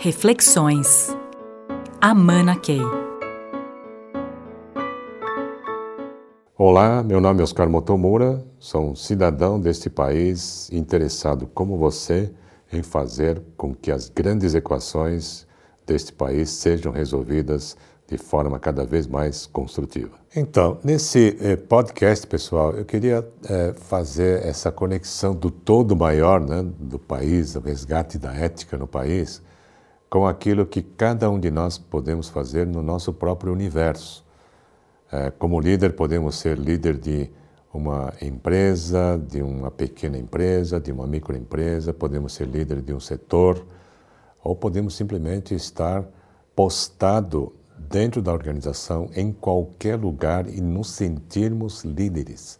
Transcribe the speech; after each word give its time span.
Reflexões. 0.00 1.08
Amana 2.00 2.54
Key. 2.54 2.80
Olá, 6.56 7.02
meu 7.02 7.20
nome 7.20 7.40
é 7.40 7.42
Oscar 7.42 7.68
Motomura, 7.68 8.46
sou 8.60 8.90
um 8.90 8.94
cidadão 8.94 9.60
deste 9.60 9.90
país 9.90 10.70
interessado 10.70 11.48
como 11.52 11.76
você 11.76 12.32
em 12.72 12.80
fazer 12.80 13.42
com 13.56 13.74
que 13.74 13.90
as 13.90 14.08
grandes 14.08 14.54
equações 14.54 15.44
deste 15.84 16.12
país 16.12 16.48
sejam 16.50 16.92
resolvidas 16.92 17.76
de 18.06 18.16
forma 18.16 18.56
cada 18.60 18.84
vez 18.84 19.04
mais 19.08 19.46
construtiva. 19.46 20.16
Então, 20.36 20.78
nesse 20.84 21.36
eh, 21.40 21.56
podcast, 21.56 22.24
pessoal, 22.24 22.70
eu 22.70 22.84
queria 22.84 23.28
eh, 23.50 23.74
fazer 23.76 24.46
essa 24.46 24.70
conexão 24.70 25.34
do 25.34 25.50
todo 25.50 25.96
maior 25.96 26.40
né, 26.40 26.64
do 26.78 27.00
país, 27.00 27.56
o 27.56 27.60
resgate 27.60 28.16
da 28.16 28.32
ética 28.32 28.78
no 28.78 28.86
país, 28.86 29.42
com 30.08 30.26
aquilo 30.26 30.64
que 30.64 30.82
cada 30.82 31.30
um 31.30 31.38
de 31.38 31.50
nós 31.50 31.76
podemos 31.78 32.28
fazer 32.28 32.66
no 32.66 32.82
nosso 32.82 33.12
próprio 33.12 33.52
universo. 33.52 34.24
Eh, 35.12 35.30
como 35.38 35.60
líder, 35.60 35.94
podemos 35.94 36.36
ser 36.36 36.58
líder 36.58 36.96
de 36.96 37.30
uma 37.72 38.12
empresa, 38.22 39.18
de 39.18 39.42
uma 39.42 39.70
pequena 39.70 40.16
empresa, 40.16 40.80
de 40.80 40.90
uma 40.90 41.06
microempresa, 41.06 41.92
podemos 41.92 42.32
ser 42.32 42.46
líder 42.46 42.80
de 42.80 42.94
um 42.94 43.00
setor, 43.00 43.64
ou 44.42 44.56
podemos 44.56 44.94
simplesmente 44.94 45.54
estar 45.54 46.04
postado 46.56 47.52
dentro 47.78 48.22
da 48.22 48.32
organização, 48.32 49.10
em 49.14 49.30
qualquer 49.32 49.96
lugar 49.96 50.48
e 50.48 50.60
nos 50.60 50.90
sentirmos 50.90 51.84
líderes, 51.84 52.58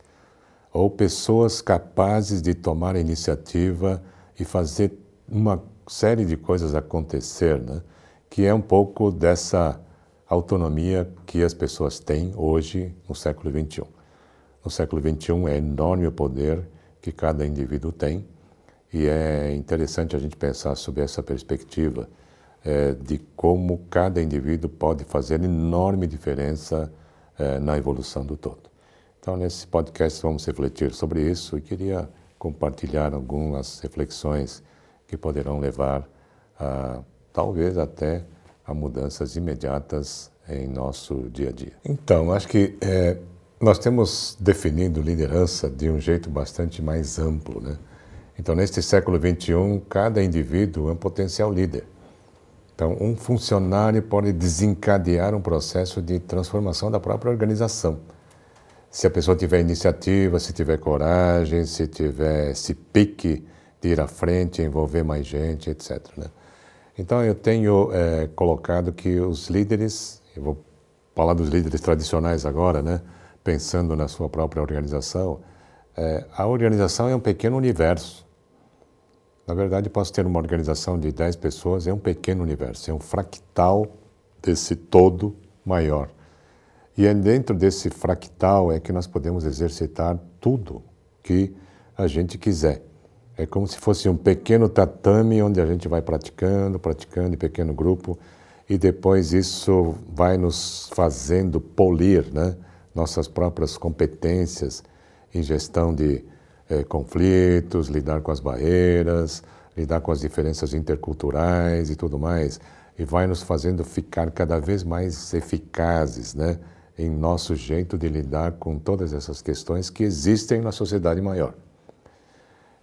ou 0.72 0.90
pessoas 0.90 1.60
capazes 1.60 2.42
de 2.42 2.54
tomar 2.54 2.94
iniciativa 2.94 4.02
e 4.38 4.44
fazer 4.44 4.92
uma 5.28 5.62
série 5.88 6.24
de 6.24 6.36
coisas 6.36 6.74
acontecer, 6.74 7.60
né? 7.60 7.82
que 8.30 8.44
é 8.44 8.52
um 8.52 8.60
pouco 8.60 9.10
dessa 9.10 9.80
autonomia 10.28 11.10
que 11.26 11.42
as 11.42 11.54
pessoas 11.54 11.98
têm 11.98 12.32
hoje 12.36 12.94
no 13.08 13.14
século 13.14 13.50
XXI. 13.50 13.82
No 14.64 14.70
século 14.70 15.00
XXI 15.00 15.46
é 15.48 15.56
enorme 15.56 16.06
o 16.06 16.12
poder 16.12 16.68
que 17.00 17.10
cada 17.10 17.46
indivíduo 17.46 17.90
tem 17.90 18.26
e 18.92 19.06
é 19.06 19.54
interessante 19.54 20.14
a 20.14 20.18
gente 20.18 20.36
pensar 20.36 20.74
sobre 20.74 21.02
essa 21.02 21.22
perspectiva 21.22 22.08
é, 22.64 22.92
de 22.92 23.18
como 23.36 23.78
cada 23.90 24.20
indivíduo 24.20 24.68
pode 24.68 25.04
fazer 25.04 25.42
enorme 25.42 26.06
diferença 26.06 26.92
é, 27.38 27.58
na 27.58 27.78
evolução 27.78 28.24
do 28.24 28.36
todo. 28.36 28.68
Então, 29.20 29.36
nesse 29.36 29.66
podcast, 29.66 30.22
vamos 30.22 30.44
refletir 30.44 30.92
sobre 30.92 31.22
isso 31.22 31.56
e 31.56 31.60
queria 31.60 32.08
compartilhar 32.38 33.14
algumas 33.14 33.80
reflexões 33.80 34.62
que 35.08 35.16
poderão 35.16 35.58
levar 35.58 36.08
a, 36.60 37.00
talvez 37.32 37.76
até 37.76 38.22
a 38.64 38.72
mudanças 38.74 39.34
imediatas 39.34 40.30
em 40.48 40.68
nosso 40.68 41.28
dia 41.30 41.48
a 41.48 41.52
dia. 41.52 41.72
Então, 41.84 42.32
acho 42.32 42.46
que 42.46 42.76
é, 42.80 43.16
nós 43.60 43.78
temos 43.78 44.36
definido 44.38 45.00
liderança 45.00 45.68
de 45.68 45.90
um 45.90 45.98
jeito 45.98 46.30
bastante 46.30 46.82
mais 46.82 47.18
amplo, 47.18 47.60
né? 47.60 47.76
Então, 48.38 48.54
neste 48.54 48.80
século 48.80 49.18
XXI, 49.18 49.82
cada 49.88 50.22
indivíduo 50.22 50.90
é 50.90 50.92
um 50.92 50.96
potencial 50.96 51.52
líder. 51.52 51.84
Então, 52.72 52.96
um 53.00 53.16
funcionário 53.16 54.00
pode 54.00 54.32
desencadear 54.32 55.34
um 55.34 55.40
processo 55.40 56.00
de 56.00 56.20
transformação 56.20 56.88
da 56.88 57.00
própria 57.00 57.32
organização. 57.32 57.98
Se 58.90 59.06
a 59.06 59.10
pessoa 59.10 59.36
tiver 59.36 59.58
iniciativa, 59.60 60.38
se 60.38 60.52
tiver 60.52 60.78
coragem, 60.78 61.64
se 61.66 61.88
tiver 61.88 62.52
esse 62.52 62.74
pique 62.74 63.44
ir 63.82 64.00
à 64.00 64.06
frente, 64.06 64.62
envolver 64.62 65.02
mais 65.02 65.26
gente, 65.26 65.70
etc. 65.70 66.00
Né? 66.16 66.26
Então, 66.98 67.24
eu 67.24 67.34
tenho 67.34 67.90
é, 67.92 68.28
colocado 68.34 68.92
que 68.92 69.20
os 69.20 69.48
líderes, 69.48 70.22
eu 70.36 70.42
vou 70.42 70.64
falar 71.14 71.34
dos 71.34 71.48
líderes 71.48 71.80
tradicionais 71.80 72.44
agora, 72.44 72.82
né? 72.82 73.00
pensando 73.44 73.94
na 73.94 74.08
sua 74.08 74.28
própria 74.28 74.60
organização, 74.60 75.40
é, 75.96 76.24
a 76.36 76.46
organização 76.46 77.08
é 77.08 77.14
um 77.14 77.20
pequeno 77.20 77.56
universo 77.56 78.28
na 79.48 79.54
verdade, 79.54 79.88
posso 79.88 80.12
ter 80.12 80.26
uma 80.26 80.38
organização 80.38 81.00
de 81.00 81.10
10 81.10 81.36
pessoas, 81.36 81.86
é 81.86 81.92
um 81.92 81.98
pequeno 81.98 82.42
universo, 82.42 82.90
é 82.90 82.92
um 82.92 83.00
fractal 83.00 83.86
desse 84.42 84.76
todo 84.76 85.34
maior. 85.64 86.10
E 86.98 87.06
é 87.06 87.14
dentro 87.14 87.56
desse 87.56 87.88
fractal 87.88 88.70
é 88.70 88.78
que 88.78 88.92
nós 88.92 89.06
podemos 89.06 89.46
exercitar 89.46 90.18
tudo 90.38 90.82
que 91.22 91.56
a 91.96 92.06
gente 92.06 92.36
quiser. 92.36 92.82
É 93.38 93.46
como 93.46 93.68
se 93.68 93.78
fosse 93.78 94.08
um 94.08 94.16
pequeno 94.16 94.68
tatame 94.68 95.40
onde 95.40 95.60
a 95.60 95.64
gente 95.64 95.86
vai 95.86 96.02
praticando, 96.02 96.76
praticando 96.76 97.36
em 97.36 97.38
pequeno 97.38 97.72
grupo, 97.72 98.18
e 98.68 98.76
depois 98.76 99.32
isso 99.32 99.94
vai 100.12 100.36
nos 100.36 100.90
fazendo 100.92 101.60
polir 101.60 102.26
né? 102.34 102.56
nossas 102.92 103.28
próprias 103.28 103.78
competências 103.78 104.82
em 105.32 105.40
gestão 105.40 105.94
de 105.94 106.24
é, 106.68 106.82
conflitos, 106.82 107.86
lidar 107.86 108.22
com 108.22 108.32
as 108.32 108.40
barreiras, 108.40 109.40
lidar 109.76 110.00
com 110.00 110.10
as 110.10 110.18
diferenças 110.18 110.74
interculturais 110.74 111.90
e 111.90 111.94
tudo 111.94 112.18
mais, 112.18 112.60
e 112.98 113.04
vai 113.04 113.28
nos 113.28 113.40
fazendo 113.40 113.84
ficar 113.84 114.32
cada 114.32 114.58
vez 114.58 114.82
mais 114.82 115.32
eficazes, 115.32 116.34
né, 116.34 116.58
em 116.98 117.08
nosso 117.08 117.54
jeito 117.54 117.96
de 117.96 118.08
lidar 118.08 118.54
com 118.54 118.80
todas 118.80 119.12
essas 119.12 119.40
questões 119.40 119.90
que 119.90 120.02
existem 120.02 120.60
na 120.60 120.72
sociedade 120.72 121.22
maior. 121.22 121.54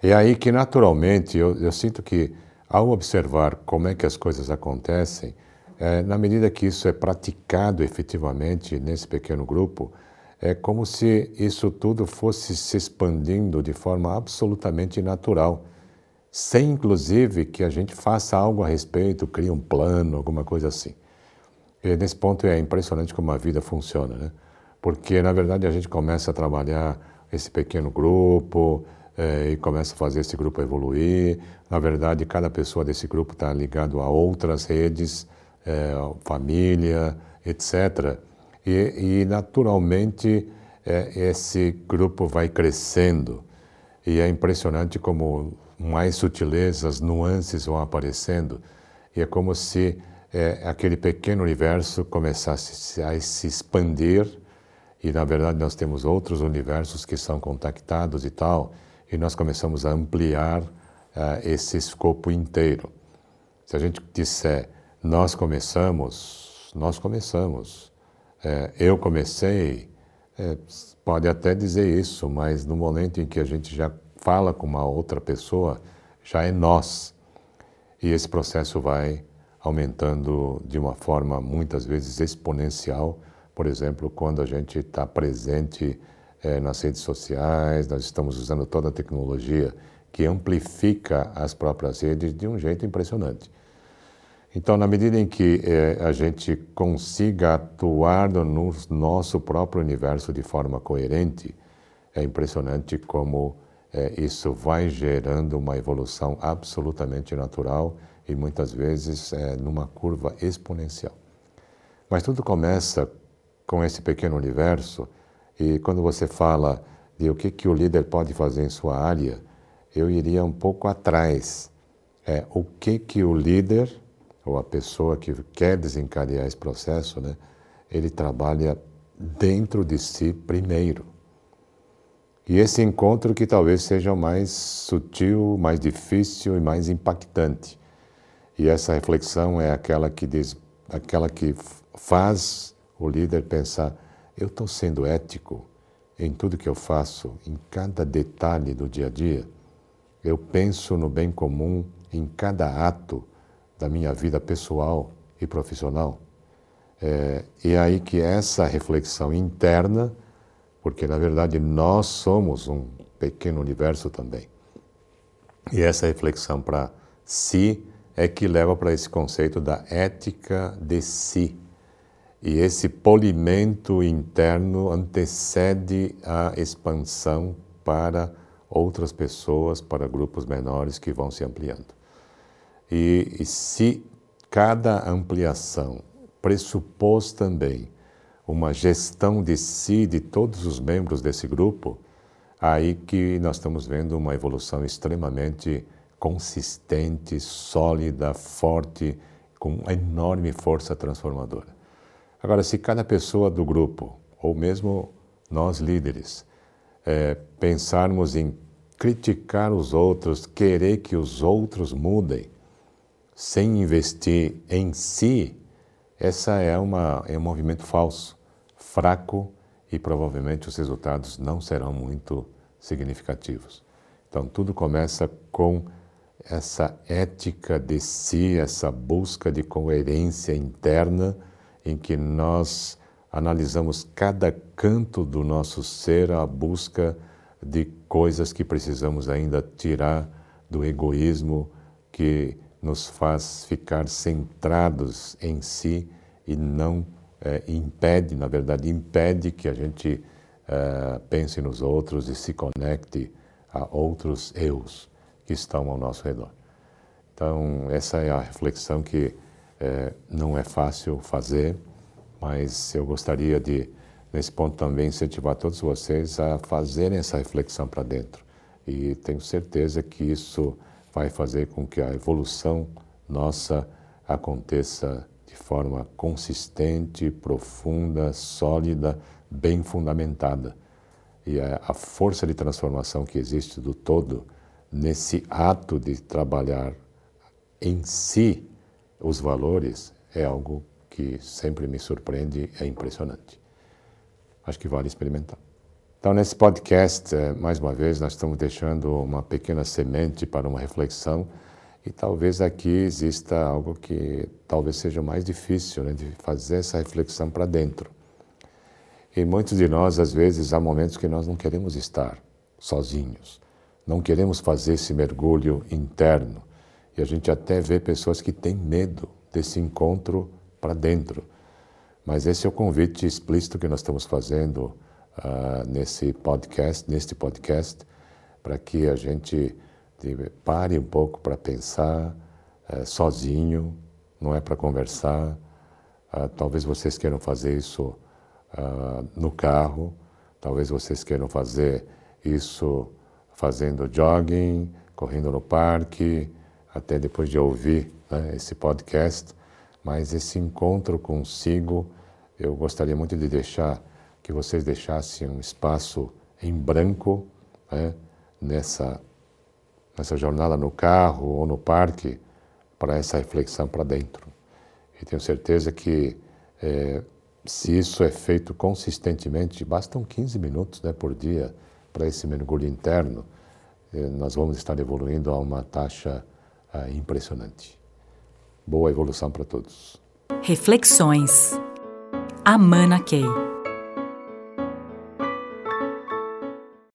É 0.08 0.14
aí 0.14 0.36
que, 0.36 0.52
naturalmente, 0.52 1.36
eu, 1.36 1.58
eu 1.58 1.72
sinto 1.72 2.04
que, 2.04 2.32
ao 2.70 2.90
observar 2.90 3.56
como 3.66 3.88
é 3.88 3.96
que 3.96 4.06
as 4.06 4.16
coisas 4.16 4.52
acontecem, 4.52 5.34
é, 5.80 6.04
na 6.04 6.16
medida 6.16 6.48
que 6.52 6.68
isso 6.68 6.88
é 6.88 6.94
praticado 6.94 7.84
efetivamente 7.84 8.80
nesse 8.80 9.08
pequeno 9.08 9.44
grupo, 9.44 9.92
é 10.40 10.54
como 10.54 10.86
se 10.86 11.34
isso 11.40 11.72
tudo 11.72 12.06
fosse 12.06 12.56
se 12.56 12.78
expandindo 12.78 13.64
de 13.64 13.74
forma 13.74 14.16
absolutamente 14.16 15.02
natural, 15.02 15.66
sem 16.30 16.70
inclusive 16.70 17.44
que 17.44 17.64
a 17.64 17.70
gente 17.72 17.96
faça 17.96 18.38
algo 18.38 18.62
a 18.62 18.68
respeito, 18.68 19.26
crie 19.26 19.50
um 19.50 19.60
plano, 19.60 20.18
alguma 20.18 20.44
coisa 20.44 20.68
assim. 20.68 20.94
E 21.84 21.98
nesse 21.98 22.16
ponto 22.16 22.46
é 22.46 22.60
impressionante 22.60 23.12
como 23.12 23.32
a 23.32 23.40
vida 23.40 23.60
funciona, 23.60 24.16
né? 24.16 24.32
Porque 24.80 25.20
na 25.24 25.34
verdade 25.34 25.66
a 25.66 25.72
gente 25.72 25.90
começa 25.90 26.30
a 26.30 26.34
trabalhar 26.34 27.26
esse 27.34 27.50
pequeno 27.50 27.90
grupo 27.90 28.86
é, 29.18 29.52
e 29.52 29.58
começa 29.58 29.94
a 29.94 29.98
fazer 29.98 30.22
esse 30.22 30.36
grupo 30.36 30.62
evoluir. 30.62 31.40
Na 31.70 31.80
verdade, 31.80 32.26
cada 32.26 32.50
pessoa 32.50 32.84
desse 32.84 33.08
grupo 33.08 33.34
está 33.34 33.54
ligado 33.54 34.02
a 34.02 34.10
outras 34.10 34.66
redes, 34.66 35.28
é, 35.66 35.94
família, 36.24 37.18
etc. 37.46 38.20
E, 38.66 39.22
e 39.22 39.26
naturalmente, 39.26 40.50
é, 40.86 41.12
esse 41.30 41.72
grupo 41.88 42.28
vai 42.28 42.50
crescendo. 42.50 43.44
E 44.06 44.20
é 44.20 44.28
impressionante 44.28 45.00
como 45.00 45.58
mais 45.80 46.16
sutilezas, 46.16 47.00
nuances 47.00 47.66
vão 47.66 47.82
aparecendo. 47.82 48.62
E 49.16 49.22
é 49.22 49.26
como 49.26 49.56
se 49.56 49.98
aquele 50.66 50.98
pequeno 50.98 51.44
universo 51.44 52.04
começasse 52.04 53.02
a 53.02 53.18
se 53.22 53.48
expandir. 53.48 54.28
E, 55.02 55.10
na 55.12 55.24
verdade, 55.24 55.58
nós 55.58 55.76
temos 55.76 56.04
outros 56.04 56.42
universos 56.42 57.06
que 57.06 57.16
são 57.16 57.40
contactados 57.40 58.26
e 58.26 58.30
tal. 58.30 58.74
E 59.12 59.18
nós 59.18 59.36
começamos 59.36 59.86
a 59.86 59.92
ampliar 59.92 60.62
uh, 60.62 60.70
esse 61.44 61.78
escopo 61.78 62.32
inteiro. 62.32 62.92
Se 63.66 63.76
a 63.76 63.80
gente 63.80 64.02
disser, 64.14 64.70
nós 65.02 65.36
começamos, 65.36 66.72
nós 66.76 67.00
começamos 67.00 67.94
é, 68.48 68.72
eu 68.78 68.96
comecei, 68.96 69.90
é, 70.38 70.56
pode 71.04 71.28
até 71.28 71.56
dizer 71.56 72.00
isso, 72.00 72.30
mas 72.30 72.64
no 72.64 72.76
momento 72.76 73.20
em 73.20 73.26
que 73.26 73.40
a 73.40 73.44
gente 73.44 73.76
já 73.76 73.92
fala 74.18 74.54
com 74.54 74.68
uma 74.68 74.86
outra 74.86 75.20
pessoa, 75.20 75.82
já 76.24 76.44
é 76.44 76.52
nós. 76.52 77.16
E 78.00 78.12
esse 78.12 78.30
processo 78.30 78.80
vai 78.80 79.26
aumentando 79.60 80.62
de 80.64 80.78
uma 80.78 80.94
forma 80.94 81.42
muitas 81.42 81.88
vezes 81.88 82.20
exponencial. 82.20 83.20
Por 83.56 83.66
exemplo, 83.66 84.12
quando 84.12 84.44
a 84.44 84.46
gente 84.46 84.78
está 84.78 85.08
presente 85.08 86.00
é, 86.46 86.60
nas 86.60 86.80
redes 86.82 87.02
sociais, 87.02 87.88
nós 87.88 88.04
estamos 88.04 88.38
usando 88.38 88.66
toda 88.68 88.90
a 88.90 88.92
tecnologia 88.92 89.74
que 90.12 90.26
amplifica 90.26 91.32
as 91.34 91.56
próprias 91.56 92.02
redes 92.02 92.34
de 92.34 92.48
um 92.48 92.58
jeito 92.60 92.86
impressionante. 92.86 93.52
Então, 94.56 94.78
na 94.78 94.88
medida 94.88 95.20
em 95.20 95.26
que 95.28 95.60
eh, 95.66 95.98
a 96.00 96.14
gente 96.14 96.56
consiga 96.74 97.56
atuar 97.56 98.32
no 98.32 98.72
nosso 98.90 99.40
próprio 99.42 99.82
universo 99.82 100.32
de 100.32 100.42
forma 100.42 100.80
coerente, 100.80 101.54
é 102.14 102.24
impressionante 102.24 102.98
como 102.98 103.58
eh, 103.92 104.14
isso 104.18 104.54
vai 104.54 104.88
gerando 104.88 105.58
uma 105.58 105.76
evolução 105.76 106.38
absolutamente 106.40 107.36
natural 107.36 107.98
e 108.26 108.36
muitas 108.36 108.72
vezes 108.72 109.34
eh, 109.34 109.58
numa 109.58 109.88
curva 109.88 110.34
exponencial. 110.42 111.18
Mas 112.10 112.24
tudo 112.24 112.42
começa 112.42 113.12
com 113.68 113.84
esse 113.84 114.02
pequeno 114.02 114.38
universo 114.38 115.10
e 115.60 115.80
quando 115.80 116.02
você 116.02 116.28
fala 116.28 116.84
de 117.18 117.30
o 117.30 117.36
que, 117.36 117.50
que 117.50 117.68
o 117.68 117.74
líder 117.74 118.06
pode 118.06 118.34
fazer 118.34 118.66
em 118.66 118.70
sua 118.70 118.98
área, 118.98 119.42
eu 119.96 120.10
iria 120.10 120.44
um 120.44 120.52
pouco 120.52 120.88
atrás. 120.88 121.72
É, 122.28 122.46
o 122.50 122.64
que, 122.64 123.00
que 123.00 123.24
o 123.24 123.34
líder 123.34 124.02
ou 124.44 124.58
a 124.58 124.64
pessoa 124.64 125.18
que 125.18 125.34
quer 125.54 125.78
desencadear 125.78 126.46
esse 126.46 126.58
processo, 126.58 127.20
né, 127.22 127.36
ele 127.90 128.10
trabalha 128.10 128.78
dentro 129.18 129.84
de 129.84 129.98
si 129.98 130.34
primeiro. 130.34 131.06
E 132.48 132.60
esse 132.60 132.82
encontro 132.84 133.34
que 133.34 133.48
talvez 133.48 133.82
seja 133.82 134.14
o 134.14 134.18
mais 134.18 134.52
sutil, 134.52 135.58
mais 135.58 135.80
difícil 135.80 136.56
e 136.56 136.60
mais 136.60 136.90
impactante. 136.90 137.80
E 138.58 138.68
essa 138.70 138.94
reflexão 138.94 139.60
é 139.60 139.72
aquela 139.72 140.10
que 140.12 140.28
diz, 140.28 140.56
aquela 140.88 141.28
que 141.28 141.56
faz 141.96 142.76
o 143.00 143.10
líder 143.10 143.44
pensar: 143.44 143.96
eu 144.38 144.48
estou 144.48 144.68
sendo 144.68 145.06
ético 145.06 145.66
em 146.18 146.34
tudo 146.34 146.58
que 146.58 146.68
eu 146.68 146.76
faço, 146.76 147.38
em 147.46 147.58
cada 147.70 148.06
detalhe 148.06 148.74
do 148.74 148.88
dia 148.88 149.08
a 149.08 149.10
dia. 149.10 149.48
Eu 150.24 150.38
penso 150.38 150.98
no 150.98 151.10
bem 151.10 151.32
comum 151.32 151.86
em 152.12 152.26
cada 152.26 152.88
ato 152.88 153.24
da 153.78 153.90
minha 153.90 154.14
vida 154.14 154.40
pessoal 154.40 155.12
e 155.40 155.46
profissional. 155.46 156.20
É, 157.02 157.44
e 157.64 157.74
é 157.74 157.80
aí 157.80 158.00
que 158.00 158.22
essa 158.22 158.66
reflexão 158.66 159.34
interna 159.34 160.16
porque 160.86 161.08
na 161.08 161.18
verdade 161.18 161.58
nós 161.58 162.06
somos 162.06 162.68
um 162.68 162.86
pequeno 163.18 163.60
universo 163.60 164.08
também. 164.08 164.48
E 165.74 165.82
essa 165.82 166.06
reflexão 166.06 166.62
para 166.62 166.92
si 167.24 167.84
é 168.16 168.28
que 168.28 168.48
leva 168.48 168.76
para 168.76 168.94
esse 168.94 169.10
conceito 169.10 169.60
da 169.60 169.84
ética 169.90 170.78
de 170.80 171.02
si. 171.02 171.58
E 172.46 172.60
esse 172.60 172.88
polimento 172.88 174.04
interno 174.04 174.92
antecede 174.92 176.16
a 176.24 176.54
expansão 176.56 177.56
para 177.84 178.32
outras 178.70 179.12
pessoas, 179.12 179.82
para 179.82 180.08
grupos 180.08 180.46
menores 180.46 181.00
que 181.00 181.12
vão 181.12 181.32
se 181.32 181.44
ampliando. 181.44 181.88
E, 182.92 183.36
e 183.40 183.46
se 183.48 184.06
cada 184.48 185.10
ampliação 185.10 186.02
pressupôs 186.40 187.34
também 187.34 187.90
uma 188.48 188.72
gestão 188.72 189.42
de 189.42 189.58
si, 189.58 190.06
de 190.06 190.20
todos 190.20 190.68
os 190.68 190.80
membros 190.80 191.24
desse 191.24 191.48
grupo, 191.48 191.98
aí 192.62 192.94
que 192.94 193.40
nós 193.40 193.56
estamos 193.56 193.88
vendo 193.88 194.16
uma 194.16 194.36
evolução 194.36 194.86
extremamente 194.86 195.84
consistente, 196.20 197.40
sólida, 197.40 198.36
forte, 198.36 199.18
com 199.58 199.80
enorme 199.90 200.54
força 200.54 200.96
transformadora. 200.96 201.75
Agora, 202.46 202.62
se 202.62 202.78
cada 202.78 203.04
pessoa 203.04 203.50
do 203.50 203.66
grupo, 203.66 204.20
ou 204.40 204.54
mesmo 204.54 205.12
nós 205.50 205.80
líderes, 205.80 206.46
é, 207.04 207.34
pensarmos 207.60 208.36
em 208.36 208.56
criticar 209.00 209.74
os 209.74 209.96
outros, 209.96 210.46
querer 210.46 210.98
que 210.98 211.16
os 211.16 211.42
outros 211.42 211.92
mudem, 211.92 212.46
sem 213.34 213.82
investir 213.82 214.58
em 214.70 214.94
si, 214.94 215.60
essa 216.20 216.62
é, 216.62 216.78
uma, 216.78 217.24
é 217.28 217.36
um 217.36 217.42
movimento 217.42 217.84
falso 217.84 218.38
fraco 218.76 219.52
e 219.92 219.98
provavelmente 219.98 220.70
os 220.70 220.76
resultados 220.76 221.40
não 221.40 221.60
serão 221.60 221.92
muito 221.92 222.46
significativos. 222.80 223.84
Então, 224.30 224.46
tudo 224.46 224.72
começa 224.72 225.28
com 225.52 225.86
essa 226.48 226.96
ética 227.08 227.80
de 227.80 228.00
si, 228.00 228.56
essa 228.56 228.92
busca 228.92 229.52
de 229.52 229.64
coerência 229.64 230.56
interna, 230.56 231.36
em 231.86 231.96
que 231.96 232.18
nós 232.18 232.98
analisamos 233.32 234.08
cada 234.16 234.52
canto 234.76 235.24
do 235.24 235.44
nosso 235.44 235.84
ser 235.84 236.32
à 236.32 236.46
busca 236.46 237.18
de 237.62 237.86
coisas 238.08 238.52
que 238.52 238.64
precisamos 238.64 239.30
ainda 239.30 239.62
tirar 239.62 240.30
do 240.70 240.84
egoísmo 240.84 241.70
que 242.12 242.58
nos 242.82 243.08
faz 243.08 243.66
ficar 243.66 244.08
centrados 244.08 245.36
em 245.42 245.62
si 245.62 246.10
e 246.48 246.56
não 246.56 247.06
é, 247.42 247.64
impede, 247.68 248.36
na 248.36 248.48
verdade, 248.48 248.90
impede 248.90 249.52
que 249.52 249.68
a 249.68 249.74
gente 249.74 250.24
é, 250.68 251.20
pense 251.30 251.62
nos 251.62 251.82
outros 251.82 252.30
e 252.30 252.36
se 252.36 252.54
conecte 252.54 253.32
a 253.72 253.88
outros 253.96 254.54
eus 254.56 255.10
que 255.46 255.54
estão 255.54 255.90
ao 255.90 255.98
nosso 255.98 256.24
redor. 256.24 256.52
Então, 257.34 257.88
essa 257.92 258.18
é 258.18 258.30
a 258.30 258.40
reflexão 258.40 259.04
que 259.04 259.36
é, 259.80 260.14
não 260.30 260.58
é 260.58 260.64
fácil 260.64 261.20
fazer, 261.20 261.76
mas 262.40 262.94
eu 262.96 263.06
gostaria 263.06 263.60
de, 263.60 263.90
nesse 264.32 264.52
ponto 264.52 264.76
também, 264.76 265.08
incentivar 265.08 265.56
todos 265.56 265.80
vocês 265.82 266.40
a 266.40 266.58
fazerem 266.60 267.18
essa 267.18 267.38
reflexão 267.38 267.88
para 267.88 268.04
dentro. 268.04 268.44
E 268.88 269.16
tenho 269.16 269.42
certeza 269.42 270.04
que 270.04 270.24
isso 270.24 270.78
vai 271.14 271.30
fazer 271.30 271.68
com 271.68 271.88
que 271.88 272.02
a 272.02 272.14
evolução 272.14 272.88
nossa 273.28 273.88
aconteça 274.28 275.28
de 275.46 275.56
forma 275.56 276.08
consistente, 276.18 277.32
profunda, 277.32 278.34
sólida, 278.34 279.18
bem 279.50 279.82
fundamentada. 279.84 280.76
E 281.46 281.60
a, 281.60 281.94
força 281.94 282.46
de 282.46 282.54
transformação 282.54 283.24
que 283.24 283.38
existe 283.38 283.80
do 283.80 283.94
todo 283.94 284.46
nesse 284.92 285.44
ato 285.50 286.00
de 286.00 286.22
trabalhar 286.22 286.94
em 287.80 288.04
si 288.04 288.68
os 289.20 289.40
valores 289.40 290.14
é 290.34 290.44
algo 290.44 290.84
que 291.10 291.38
sempre 291.42 291.88
me 291.88 291.98
surpreende, 292.00 292.70
é 292.80 292.86
impressionante. 292.86 293.60
Acho 294.66 294.80
que 294.80 294.88
vale 294.88 295.08
experimentar. 295.08 295.58
Então, 296.20 296.34
nesse 296.34 296.56
podcast, 296.56 297.36
eh, 297.36 297.54
mais 297.54 297.80
uma 297.80 297.94
vez, 297.94 298.20
nós 298.20 298.34
estamos 298.34 298.58
deixando 298.58 299.16
uma 299.22 299.44
pequena 299.44 299.84
semente 299.84 300.46
para 300.46 300.68
uma 300.68 300.80
reflexão 300.80 301.48
e 302.06 302.12
talvez 302.12 302.62
aqui 302.62 302.90
exista 302.90 303.64
algo 303.64 303.94
que 303.94 304.50
talvez 304.68 304.96
seja 304.96 305.22
mais 305.22 305.46
difícil, 305.46 306.04
né, 306.04 306.14
de 306.14 306.32
fazer 306.40 306.78
essa 306.78 306.98
reflexão 306.98 307.50
para 307.50 307.66
dentro. 307.66 308.10
E 309.36 309.46
muitos 309.46 309.78
de 309.78 309.88
nós, 309.88 310.18
às 310.18 310.34
vezes, 310.34 310.74
há 310.74 310.80
momentos 310.80 311.16
que 311.16 311.28
nós 311.28 311.48
não 311.48 311.56
queremos 311.56 311.96
estar 311.96 312.38
sozinhos, 312.80 313.62
não 314.06 314.22
queremos 314.22 314.60
fazer 314.60 314.94
esse 314.94 315.14
mergulho 315.14 315.84
interno. 315.92 316.64
E 317.18 317.22
a 317.22 317.26
gente 317.26 317.50
até 317.50 317.80
vê 317.80 318.00
pessoas 318.00 318.42
que 318.42 318.52
têm 318.52 318.76
medo 318.76 319.30
desse 319.52 319.80
encontro 319.80 320.52
para 320.82 320.94
dentro. 320.94 321.44
Mas 322.26 322.46
esse 322.46 322.66
é 322.66 322.70
o 322.70 322.72
convite 322.72 323.26
explícito 323.26 323.80
que 323.80 323.88
nós 323.88 324.00
estamos 324.00 324.26
fazendo 324.26 324.98
uh, 325.38 325.88
nesse 325.88 326.34
podcast, 326.34 327.10
neste 327.10 327.36
podcast, 327.36 328.06
para 328.62 328.78
que 328.78 329.08
a 329.08 329.16
gente 329.16 329.76
pare 330.64 330.98
um 330.98 331.04
pouco 331.04 331.40
para 331.40 331.56
pensar 331.56 332.36
é, 332.88 333.06
sozinho, 333.06 333.98
não 334.40 334.56
é 334.56 334.62
para 334.62 334.76
conversar. 334.76 335.58
Ah, 336.32 336.48
talvez 336.48 336.84
vocês 336.84 337.18
queiram 337.18 337.40
fazer 337.40 337.78
isso 337.78 338.16
ah, 338.74 339.24
no 339.36 339.52
carro, 339.52 340.14
talvez 340.60 340.90
vocês 340.90 341.24
queiram 341.24 341.48
fazer 341.48 342.06
isso 342.44 343.12
fazendo 343.54 344.10
jogging, 344.12 344.94
correndo 345.16 345.52
no 345.52 345.62
parque, 345.62 346.50
até 346.96 347.20
depois 347.20 347.50
de 347.50 347.60
ouvir 347.60 348.12
né, 348.32 348.56
esse 348.56 348.74
podcast. 348.74 349.54
Mas 350.04 350.34
esse 350.34 350.58
encontro 350.58 351.20
consigo, 351.20 352.10
eu 352.58 352.76
gostaria 352.76 353.16
muito 353.16 353.36
de 353.36 353.48
deixar 353.48 354.02
que 354.42 354.54
vocês 354.54 354.84
deixassem 354.84 355.50
um 355.50 355.60
espaço 355.60 356.32
em 356.62 356.74
branco 356.74 357.46
né, 357.92 358.16
nessa 358.62 359.22
nessa 360.18 360.38
jornada 360.38 360.78
no 360.78 360.90
carro 360.90 361.46
ou 361.48 361.66
no 361.66 361.78
parque 361.78 362.40
para 362.98 363.18
essa 363.18 363.38
reflexão 363.38 363.86
para 363.86 364.04
dentro. 364.04 364.48
E 365.22 365.26
tenho 365.26 365.42
certeza 365.42 365.92
que 365.92 366.38
é, 366.82 367.22
se 367.66 367.98
isso 367.98 368.24
é 368.24 368.32
feito 368.32 368.74
consistentemente, 368.74 369.84
bastam 369.84 370.24
15 370.24 370.58
minutos 370.58 371.02
né, 371.02 371.12
por 371.12 371.34
dia 371.34 371.76
para 372.14 372.26
esse 372.26 372.48
mergulho 372.48 372.88
interno, 372.88 373.46
é, 374.14 374.22
nós 374.28 374.56
vamos 374.56 374.78
estar 374.78 374.98
evoluindo 375.00 375.52
a 375.52 375.60
uma 375.60 375.84
taxa 375.84 376.46
é, 377.04 377.12
impressionante. 377.12 378.00
Boa 378.88 379.10
evolução 379.10 379.52
para 379.52 379.66
todos. 379.66 380.22
Reflexões. 380.62 381.80
Amana 382.64 383.20
Key. 383.20 383.44